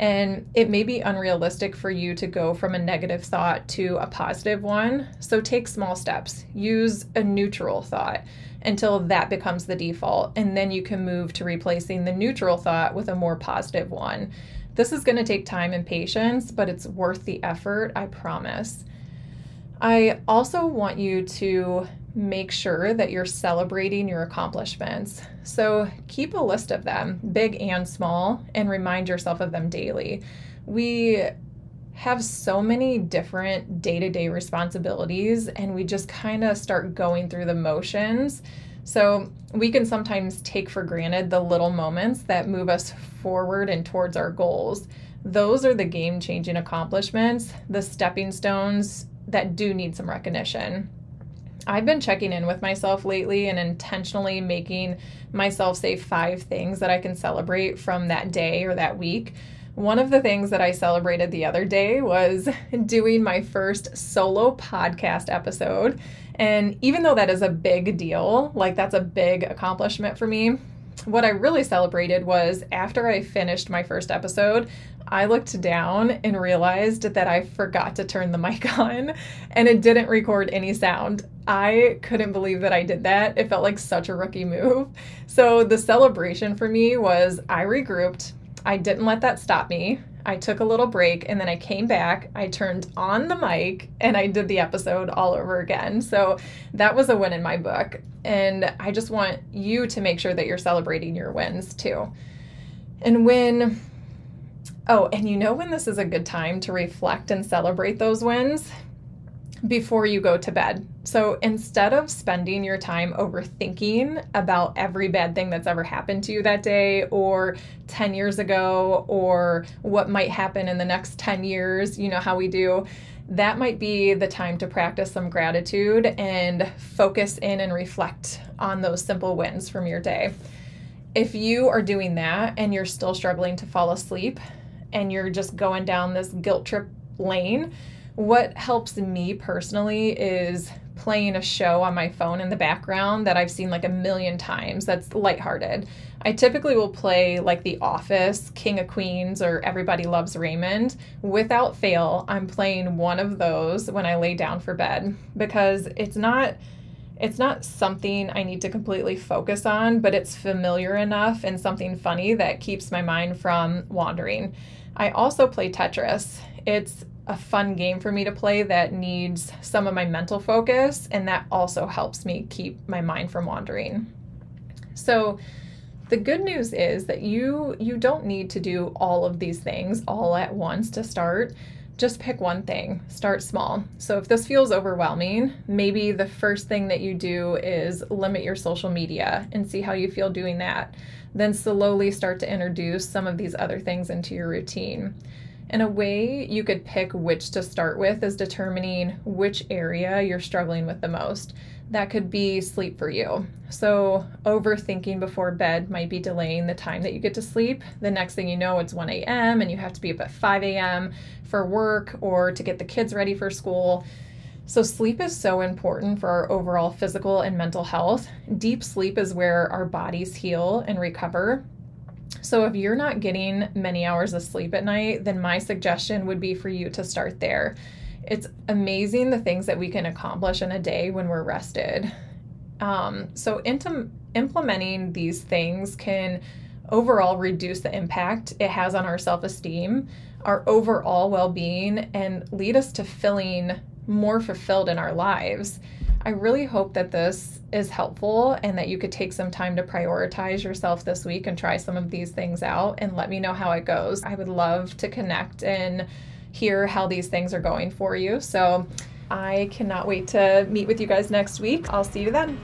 And 0.00 0.48
it 0.54 0.68
may 0.68 0.82
be 0.82 1.00
unrealistic 1.00 1.76
for 1.76 1.90
you 1.90 2.14
to 2.16 2.26
go 2.26 2.52
from 2.52 2.74
a 2.74 2.78
negative 2.78 3.24
thought 3.24 3.68
to 3.68 3.96
a 3.98 4.06
positive 4.06 4.62
one. 4.62 5.08
So 5.20 5.40
take 5.40 5.68
small 5.68 5.94
steps. 5.94 6.44
Use 6.54 7.06
a 7.14 7.22
neutral 7.22 7.80
thought 7.80 8.22
until 8.62 8.98
that 8.98 9.30
becomes 9.30 9.66
the 9.66 9.76
default. 9.76 10.32
And 10.36 10.56
then 10.56 10.70
you 10.70 10.82
can 10.82 11.04
move 11.04 11.32
to 11.34 11.44
replacing 11.44 12.04
the 12.04 12.12
neutral 12.12 12.56
thought 12.56 12.94
with 12.94 13.08
a 13.08 13.14
more 13.14 13.36
positive 13.36 13.90
one. 13.90 14.32
This 14.74 14.92
is 14.92 15.04
going 15.04 15.16
to 15.16 15.24
take 15.24 15.46
time 15.46 15.72
and 15.72 15.86
patience, 15.86 16.50
but 16.50 16.68
it's 16.68 16.86
worth 16.86 17.24
the 17.24 17.42
effort, 17.44 17.92
I 17.94 18.06
promise. 18.06 18.84
I 19.80 20.18
also 20.26 20.66
want 20.66 20.98
you 20.98 21.22
to 21.22 21.86
make 22.14 22.50
sure 22.50 22.94
that 22.94 23.10
you're 23.10 23.24
celebrating 23.24 24.08
your 24.08 24.22
accomplishments. 24.22 25.22
So 25.42 25.90
keep 26.06 26.34
a 26.34 26.40
list 26.40 26.70
of 26.70 26.84
them, 26.84 27.20
big 27.32 27.60
and 27.60 27.88
small, 27.88 28.44
and 28.54 28.68
remind 28.68 29.08
yourself 29.08 29.40
of 29.40 29.50
them 29.50 29.68
daily. 29.68 30.22
We 30.64 31.24
have 31.94 32.22
so 32.22 32.60
many 32.60 32.98
different 32.98 33.82
day 33.82 33.98
to 33.98 34.10
day 34.10 34.28
responsibilities, 34.28 35.48
and 35.48 35.74
we 35.74 35.84
just 35.84 36.08
kind 36.08 36.44
of 36.44 36.56
start 36.56 36.94
going 36.94 37.28
through 37.28 37.46
the 37.46 37.54
motions. 37.54 38.42
So 38.84 39.32
we 39.52 39.70
can 39.70 39.86
sometimes 39.86 40.42
take 40.42 40.68
for 40.68 40.82
granted 40.82 41.30
the 41.30 41.40
little 41.40 41.70
moments 41.70 42.22
that 42.22 42.48
move 42.48 42.68
us 42.68 42.92
forward 43.22 43.70
and 43.70 43.84
towards 43.84 44.16
our 44.16 44.30
goals. 44.30 44.88
Those 45.24 45.64
are 45.64 45.74
the 45.74 45.84
game 45.84 46.20
changing 46.20 46.56
accomplishments, 46.56 47.52
the 47.70 47.80
stepping 47.80 48.30
stones 48.30 49.06
that 49.28 49.56
do 49.56 49.72
need 49.72 49.96
some 49.96 50.10
recognition. 50.10 50.90
I've 51.66 51.86
been 51.86 52.00
checking 52.00 52.32
in 52.32 52.46
with 52.46 52.62
myself 52.62 53.04
lately 53.04 53.48
and 53.48 53.58
intentionally 53.58 54.40
making 54.40 54.98
myself 55.32 55.76
say 55.76 55.96
five 55.96 56.42
things 56.42 56.80
that 56.80 56.90
I 56.90 56.98
can 56.98 57.16
celebrate 57.16 57.78
from 57.78 58.08
that 58.08 58.32
day 58.32 58.64
or 58.64 58.74
that 58.74 58.98
week. 58.98 59.34
One 59.74 59.98
of 59.98 60.10
the 60.10 60.20
things 60.20 60.50
that 60.50 60.60
I 60.60 60.70
celebrated 60.70 61.30
the 61.30 61.46
other 61.46 61.64
day 61.64 62.00
was 62.00 62.48
doing 62.86 63.22
my 63.22 63.40
first 63.40 63.96
solo 63.96 64.54
podcast 64.56 65.32
episode. 65.32 65.98
And 66.36 66.76
even 66.82 67.02
though 67.02 67.14
that 67.14 67.30
is 67.30 67.42
a 67.42 67.48
big 67.48 67.96
deal, 67.96 68.52
like 68.54 68.76
that's 68.76 68.94
a 68.94 69.00
big 69.00 69.44
accomplishment 69.44 70.18
for 70.18 70.26
me, 70.26 70.58
what 71.04 71.24
I 71.24 71.30
really 71.30 71.64
celebrated 71.64 72.24
was 72.24 72.64
after 72.72 73.06
I 73.06 73.22
finished 73.22 73.70
my 73.70 73.82
first 73.82 74.10
episode, 74.10 74.68
I 75.06 75.26
looked 75.26 75.60
down 75.60 76.12
and 76.24 76.40
realized 76.40 77.02
that 77.02 77.26
I 77.26 77.44
forgot 77.44 77.96
to 77.96 78.04
turn 78.04 78.32
the 78.32 78.38
mic 78.46 78.78
on 78.78 79.14
and 79.50 79.68
it 79.68 79.82
didn't 79.82 80.08
record 80.08 80.50
any 80.52 80.72
sound. 80.74 81.26
I 81.46 81.98
couldn't 82.02 82.32
believe 82.32 82.62
that 82.62 82.72
I 82.72 82.82
did 82.82 83.02
that. 83.04 83.36
It 83.36 83.48
felt 83.48 83.62
like 83.62 83.78
such 83.78 84.08
a 84.08 84.14
rookie 84.14 84.44
move. 84.44 84.88
So 85.26 85.62
the 85.62 85.76
celebration 85.76 86.56
for 86.56 86.68
me 86.68 86.96
was 86.96 87.40
I 87.48 87.64
regrouped. 87.64 88.32
I 88.64 88.78
didn't 88.78 89.04
let 89.04 89.20
that 89.20 89.38
stop 89.38 89.68
me. 89.68 90.00
I 90.26 90.36
took 90.36 90.60
a 90.60 90.64
little 90.64 90.86
break 90.86 91.28
and 91.28 91.40
then 91.40 91.48
I 91.48 91.56
came 91.56 91.86
back. 91.86 92.30
I 92.34 92.48
turned 92.48 92.86
on 92.96 93.28
the 93.28 93.36
mic 93.36 93.90
and 94.00 94.16
I 94.16 94.26
did 94.26 94.48
the 94.48 94.58
episode 94.58 95.10
all 95.10 95.34
over 95.34 95.60
again. 95.60 96.00
So 96.00 96.38
that 96.74 96.94
was 96.94 97.08
a 97.08 97.16
win 97.16 97.32
in 97.32 97.42
my 97.42 97.56
book. 97.56 98.00
And 98.24 98.72
I 98.80 98.90
just 98.90 99.10
want 99.10 99.40
you 99.52 99.86
to 99.86 100.00
make 100.00 100.18
sure 100.18 100.32
that 100.32 100.46
you're 100.46 100.58
celebrating 100.58 101.14
your 101.14 101.30
wins 101.30 101.74
too. 101.74 102.10
And 103.02 103.26
when 103.26 103.80
Oh, 104.86 105.08
and 105.12 105.26
you 105.26 105.38
know 105.38 105.54
when 105.54 105.70
this 105.70 105.88
is 105.88 105.96
a 105.96 106.04
good 106.04 106.26
time 106.26 106.60
to 106.60 106.72
reflect 106.72 107.30
and 107.30 107.44
celebrate 107.44 107.98
those 107.98 108.22
wins? 108.22 108.70
Before 109.66 110.04
you 110.04 110.20
go 110.20 110.36
to 110.36 110.52
bed. 110.52 110.86
So 111.04 111.38
instead 111.40 111.94
of 111.94 112.10
spending 112.10 112.64
your 112.64 112.76
time 112.76 113.14
overthinking 113.14 114.22
about 114.34 114.74
every 114.76 115.08
bad 115.08 115.34
thing 115.34 115.48
that's 115.48 115.66
ever 115.66 115.82
happened 115.82 116.22
to 116.24 116.32
you 116.32 116.42
that 116.42 116.62
day, 116.62 117.04
or 117.04 117.56
10 117.86 118.12
years 118.12 118.38
ago, 118.38 119.06
or 119.08 119.64
what 119.80 120.10
might 120.10 120.28
happen 120.28 120.68
in 120.68 120.76
the 120.76 120.84
next 120.84 121.18
10 121.18 121.44
years, 121.44 121.98
you 121.98 122.10
know 122.10 122.20
how 122.20 122.36
we 122.36 122.46
do, 122.46 122.84
that 123.30 123.56
might 123.56 123.78
be 123.78 124.12
the 124.12 124.28
time 124.28 124.58
to 124.58 124.66
practice 124.66 125.10
some 125.10 125.30
gratitude 125.30 126.06
and 126.18 126.70
focus 126.76 127.38
in 127.38 127.60
and 127.60 127.72
reflect 127.72 128.40
on 128.58 128.82
those 128.82 129.02
simple 129.02 129.34
wins 129.34 129.70
from 129.70 129.86
your 129.86 130.00
day. 130.00 130.34
If 131.14 131.34
you 131.34 131.68
are 131.68 131.80
doing 131.80 132.16
that 132.16 132.54
and 132.58 132.74
you're 132.74 132.84
still 132.84 133.14
struggling 133.14 133.56
to 133.56 133.66
fall 133.66 133.92
asleep, 133.92 134.40
and 134.92 135.10
you're 135.10 135.30
just 135.30 135.56
going 135.56 135.86
down 135.86 136.12
this 136.12 136.28
guilt 136.28 136.66
trip 136.66 136.86
lane, 137.18 137.72
what 138.16 138.56
helps 138.56 138.96
me 138.96 139.34
personally 139.34 140.10
is 140.10 140.70
playing 140.96 141.34
a 141.34 141.42
show 141.42 141.82
on 141.82 141.94
my 141.94 142.08
phone 142.08 142.40
in 142.40 142.48
the 142.48 142.56
background 142.56 143.26
that 143.26 143.36
I've 143.36 143.50
seen 143.50 143.70
like 143.70 143.84
a 143.84 143.88
million 143.88 144.38
times 144.38 144.86
that's 144.86 145.12
lighthearted. 145.12 145.88
I 146.22 146.32
typically 146.32 146.76
will 146.76 146.88
play 146.88 147.40
like 147.40 147.62
The 147.62 147.78
Office, 147.80 148.50
King 148.54 148.78
of 148.78 148.86
Queens, 148.86 149.42
or 149.42 149.60
Everybody 149.64 150.04
Loves 150.04 150.36
Raymond. 150.36 150.96
Without 151.22 151.76
fail, 151.76 152.24
I'm 152.28 152.46
playing 152.46 152.96
one 152.96 153.18
of 153.18 153.38
those 153.38 153.90
when 153.90 154.06
I 154.06 154.16
lay 154.16 154.34
down 154.34 154.60
for 154.60 154.74
bed 154.74 155.16
because 155.36 155.88
it's 155.96 156.16
not 156.16 156.54
it's 157.20 157.38
not 157.38 157.64
something 157.64 158.28
I 158.34 158.42
need 158.42 158.60
to 158.62 158.68
completely 158.68 159.16
focus 159.16 159.66
on, 159.66 160.00
but 160.00 160.16
it's 160.16 160.34
familiar 160.34 160.96
enough 160.96 161.44
and 161.44 161.60
something 161.60 161.96
funny 161.96 162.34
that 162.34 162.60
keeps 162.60 162.90
my 162.90 163.02
mind 163.02 163.40
from 163.40 163.84
wandering. 163.88 164.54
I 164.96 165.10
also 165.10 165.46
play 165.46 165.70
Tetris. 165.70 166.38
It's 166.66 167.04
a 167.26 167.36
fun 167.36 167.74
game 167.74 168.00
for 168.00 168.12
me 168.12 168.24
to 168.24 168.32
play 168.32 168.62
that 168.62 168.92
needs 168.92 169.52
some 169.62 169.86
of 169.86 169.94
my 169.94 170.04
mental 170.04 170.38
focus, 170.38 171.08
and 171.10 171.26
that 171.28 171.46
also 171.50 171.86
helps 171.86 172.24
me 172.24 172.46
keep 172.50 172.86
my 172.88 173.00
mind 173.00 173.30
from 173.30 173.46
wandering. 173.46 174.12
So, 174.94 175.38
the 176.10 176.16
good 176.18 176.42
news 176.42 176.74
is 176.74 177.06
that 177.06 177.22
you 177.22 177.76
you 177.80 177.96
don't 177.96 178.26
need 178.26 178.50
to 178.50 178.60
do 178.60 178.92
all 178.96 179.24
of 179.24 179.38
these 179.38 179.58
things 179.58 180.02
all 180.06 180.36
at 180.36 180.54
once 180.54 180.90
to 180.90 181.02
start. 181.04 181.54
just 181.96 182.18
pick 182.18 182.40
one 182.40 182.62
thing, 182.62 183.00
start 183.08 183.42
small. 183.42 183.84
So 183.98 184.18
if 184.18 184.26
this 184.26 184.46
feels 184.46 184.72
overwhelming, 184.72 185.52
maybe 185.68 186.10
the 186.10 186.26
first 186.26 186.66
thing 186.66 186.88
that 186.88 187.00
you 187.00 187.14
do 187.14 187.54
is 187.56 188.02
limit 188.10 188.42
your 188.42 188.56
social 188.56 188.90
media 188.90 189.48
and 189.52 189.68
see 189.68 189.80
how 189.80 189.92
you 189.92 190.10
feel 190.10 190.28
doing 190.28 190.58
that. 190.58 190.94
Then 191.34 191.54
slowly 191.54 192.10
start 192.10 192.40
to 192.40 192.52
introduce 192.52 193.08
some 193.08 193.26
of 193.26 193.38
these 193.38 193.54
other 193.56 193.78
things 193.78 194.10
into 194.10 194.34
your 194.34 194.48
routine. 194.48 195.14
And 195.70 195.82
a 195.82 195.88
way 195.88 196.46
you 196.46 196.62
could 196.62 196.84
pick 196.84 197.12
which 197.14 197.50
to 197.52 197.62
start 197.62 197.98
with 197.98 198.22
is 198.22 198.36
determining 198.36 199.10
which 199.24 199.64
area 199.70 200.22
you're 200.22 200.40
struggling 200.40 200.86
with 200.86 201.00
the 201.00 201.08
most. 201.08 201.54
That 201.90 202.10
could 202.10 202.30
be 202.30 202.60
sleep 202.60 202.98
for 202.98 203.10
you. 203.10 203.46
So, 203.70 204.26
overthinking 204.44 205.20
before 205.20 205.50
bed 205.50 205.90
might 205.90 206.08
be 206.08 206.18
delaying 206.18 206.66
the 206.66 206.74
time 206.74 207.02
that 207.02 207.12
you 207.12 207.18
get 207.18 207.34
to 207.34 207.42
sleep. 207.42 207.82
The 208.00 208.10
next 208.10 208.34
thing 208.34 208.48
you 208.48 208.56
know, 208.56 208.78
it's 208.78 208.94
1 208.94 209.10
a.m., 209.10 209.60
and 209.60 209.70
you 209.70 209.76
have 209.76 209.92
to 209.94 210.00
be 210.00 210.12
up 210.12 210.20
at 210.20 210.30
5 210.30 210.62
a.m. 210.62 211.12
for 211.44 211.66
work 211.66 212.16
or 212.20 212.52
to 212.52 212.62
get 212.62 212.78
the 212.78 212.84
kids 212.84 213.12
ready 213.12 213.34
for 213.34 213.50
school. 213.50 214.04
So, 214.66 214.82
sleep 214.82 215.20
is 215.20 215.36
so 215.36 215.60
important 215.60 216.20
for 216.20 216.28
our 216.28 216.50
overall 216.50 216.90
physical 216.90 217.42
and 217.42 217.58
mental 217.58 217.84
health. 217.84 218.28
Deep 218.58 218.82
sleep 218.82 219.18
is 219.18 219.34
where 219.34 219.70
our 219.70 219.84
bodies 219.84 220.34
heal 220.34 220.84
and 220.86 220.98
recover. 220.98 221.64
So, 222.44 222.66
if 222.66 222.76
you're 222.76 222.94
not 222.94 223.20
getting 223.20 223.70
many 223.74 224.04
hours 224.04 224.34
of 224.34 224.42
sleep 224.42 224.74
at 224.74 224.84
night, 224.84 225.24
then 225.24 225.40
my 225.40 225.58
suggestion 225.58 226.26
would 226.26 226.40
be 226.40 226.54
for 226.54 226.68
you 226.68 226.90
to 226.90 227.02
start 227.02 227.40
there. 227.40 227.74
It's 228.22 228.48
amazing 228.68 229.30
the 229.30 229.38
things 229.38 229.64
that 229.64 229.78
we 229.78 229.88
can 229.88 230.04
accomplish 230.04 230.60
in 230.60 230.70
a 230.72 230.78
day 230.78 231.10
when 231.10 231.28
we're 231.28 231.42
rested. 231.42 232.12
Um, 232.80 233.28
so, 233.34 233.62
implementing 233.64 235.14
these 235.14 235.40
things 235.40 235.96
can 235.96 236.42
overall 236.90 237.38
reduce 237.38 237.80
the 237.80 237.96
impact 237.96 238.52
it 238.60 238.68
has 238.68 238.94
on 238.94 239.06
our 239.06 239.16
self 239.16 239.42
esteem, 239.42 240.06
our 240.42 240.64
overall 240.66 241.30
well 241.30 241.48
being, 241.48 242.10
and 242.12 242.46
lead 242.52 242.76
us 242.76 242.92
to 242.92 243.04
feeling 243.04 243.72
more 244.06 244.38
fulfilled 244.38 244.90
in 244.90 244.98
our 244.98 245.14
lives. 245.14 245.80
I 246.26 246.30
really 246.30 246.64
hope 246.64 246.94
that 246.94 247.10
this 247.10 247.60
is 247.70 247.90
helpful 247.90 248.58
and 248.62 248.78
that 248.78 248.88
you 248.88 248.96
could 248.96 249.12
take 249.12 249.32
some 249.32 249.50
time 249.50 249.76
to 249.76 249.82
prioritize 249.82 250.64
yourself 250.64 251.04
this 251.04 251.26
week 251.26 251.46
and 251.46 251.58
try 251.58 251.76
some 251.76 251.98
of 251.98 252.10
these 252.10 252.30
things 252.30 252.62
out 252.62 252.94
and 252.98 253.14
let 253.14 253.28
me 253.28 253.40
know 253.40 253.52
how 253.52 253.72
it 253.72 253.84
goes. 253.84 254.22
I 254.22 254.34
would 254.34 254.48
love 254.48 254.96
to 254.98 255.08
connect 255.08 255.64
and 255.64 256.06
hear 256.50 256.86
how 256.86 257.06
these 257.06 257.28
things 257.28 257.52
are 257.52 257.60
going 257.60 257.90
for 257.90 258.16
you. 258.16 258.40
So 258.40 258.86
I 259.30 259.68
cannot 259.70 260.06
wait 260.06 260.26
to 260.28 260.66
meet 260.70 260.86
with 260.86 260.98
you 260.98 261.06
guys 261.06 261.30
next 261.30 261.60
week. 261.60 261.92
I'll 261.92 262.04
see 262.04 262.22
you 262.22 262.30
then. 262.30 262.58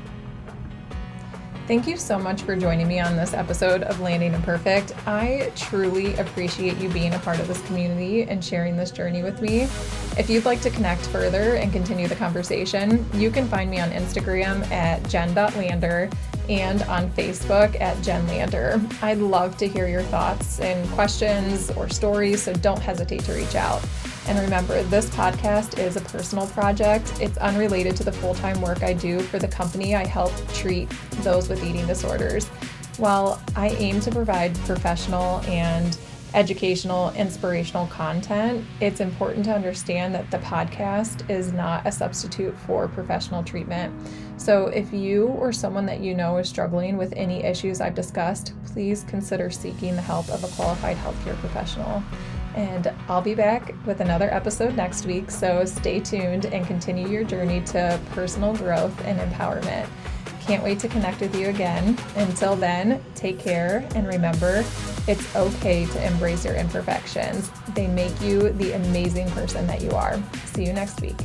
Thank 1.70 1.86
you 1.86 1.96
so 1.96 2.18
much 2.18 2.42
for 2.42 2.56
joining 2.56 2.88
me 2.88 2.98
on 2.98 3.14
this 3.14 3.32
episode 3.32 3.84
of 3.84 4.00
Landing 4.00 4.34
Imperfect. 4.34 4.92
I 5.06 5.52
truly 5.54 6.16
appreciate 6.16 6.78
you 6.78 6.88
being 6.88 7.14
a 7.14 7.18
part 7.20 7.38
of 7.38 7.46
this 7.46 7.64
community 7.68 8.24
and 8.24 8.44
sharing 8.44 8.76
this 8.76 8.90
journey 8.90 9.22
with 9.22 9.40
me. 9.40 9.68
If 10.18 10.28
you'd 10.28 10.44
like 10.44 10.60
to 10.62 10.70
connect 10.70 11.06
further 11.06 11.54
and 11.54 11.72
continue 11.72 12.08
the 12.08 12.16
conversation, 12.16 13.08
you 13.14 13.30
can 13.30 13.46
find 13.46 13.70
me 13.70 13.78
on 13.78 13.92
Instagram 13.92 14.68
at 14.72 15.08
jen.lander 15.08 16.10
and 16.48 16.82
on 16.82 17.08
Facebook 17.12 17.80
at 17.80 18.02
Jen 18.02 18.26
Lander. 18.26 18.80
I'd 19.00 19.18
love 19.18 19.56
to 19.58 19.68
hear 19.68 19.86
your 19.86 20.02
thoughts 20.02 20.58
and 20.58 20.90
questions 20.90 21.70
or 21.76 21.88
stories, 21.88 22.42
so 22.42 22.52
don't 22.52 22.80
hesitate 22.80 23.22
to 23.26 23.32
reach 23.32 23.54
out. 23.54 23.80
And 24.30 24.38
remember, 24.38 24.80
this 24.84 25.10
podcast 25.10 25.80
is 25.80 25.96
a 25.96 26.00
personal 26.02 26.46
project. 26.46 27.12
It's 27.20 27.36
unrelated 27.38 27.96
to 27.96 28.04
the 28.04 28.12
full 28.12 28.32
time 28.32 28.60
work 28.60 28.84
I 28.84 28.92
do 28.92 29.18
for 29.18 29.40
the 29.40 29.48
company 29.48 29.96
I 29.96 30.06
help 30.06 30.32
treat 30.52 30.88
those 31.22 31.48
with 31.48 31.64
eating 31.64 31.84
disorders. 31.88 32.46
While 32.96 33.42
I 33.56 33.70
aim 33.70 33.98
to 34.02 34.10
provide 34.12 34.54
professional 34.58 35.40
and 35.48 35.98
educational, 36.32 37.10
inspirational 37.14 37.88
content, 37.88 38.64
it's 38.80 39.00
important 39.00 39.46
to 39.46 39.52
understand 39.52 40.14
that 40.14 40.30
the 40.30 40.38
podcast 40.38 41.28
is 41.28 41.52
not 41.52 41.84
a 41.84 41.90
substitute 41.90 42.56
for 42.56 42.86
professional 42.86 43.42
treatment. 43.42 43.92
So, 44.36 44.68
if 44.68 44.92
you 44.92 45.26
or 45.26 45.52
someone 45.52 45.86
that 45.86 45.98
you 45.98 46.14
know 46.14 46.38
is 46.38 46.48
struggling 46.48 46.96
with 46.96 47.12
any 47.16 47.42
issues 47.42 47.80
I've 47.80 47.96
discussed, 47.96 48.52
please 48.66 49.04
consider 49.08 49.50
seeking 49.50 49.96
the 49.96 50.02
help 50.02 50.28
of 50.28 50.44
a 50.44 50.48
qualified 50.54 50.98
healthcare 50.98 51.36
professional. 51.38 52.00
And 52.54 52.92
I'll 53.08 53.22
be 53.22 53.34
back 53.34 53.74
with 53.86 54.00
another 54.00 54.32
episode 54.32 54.74
next 54.76 55.06
week, 55.06 55.30
so 55.30 55.64
stay 55.64 56.00
tuned 56.00 56.46
and 56.46 56.66
continue 56.66 57.08
your 57.08 57.24
journey 57.24 57.60
to 57.66 58.00
personal 58.10 58.54
growth 58.56 58.98
and 59.04 59.18
empowerment. 59.20 59.88
Can't 60.40 60.64
wait 60.64 60.80
to 60.80 60.88
connect 60.88 61.20
with 61.20 61.34
you 61.36 61.48
again. 61.48 61.96
Until 62.16 62.56
then, 62.56 63.02
take 63.14 63.38
care 63.38 63.86
and 63.94 64.06
remember 64.06 64.64
it's 65.06 65.36
okay 65.36 65.86
to 65.86 66.06
embrace 66.06 66.44
your 66.44 66.54
imperfections. 66.54 67.50
They 67.74 67.86
make 67.86 68.20
you 68.20 68.50
the 68.50 68.72
amazing 68.72 69.30
person 69.30 69.66
that 69.68 69.80
you 69.80 69.90
are. 69.92 70.20
See 70.46 70.64
you 70.64 70.72
next 70.72 71.00
week. 71.00 71.16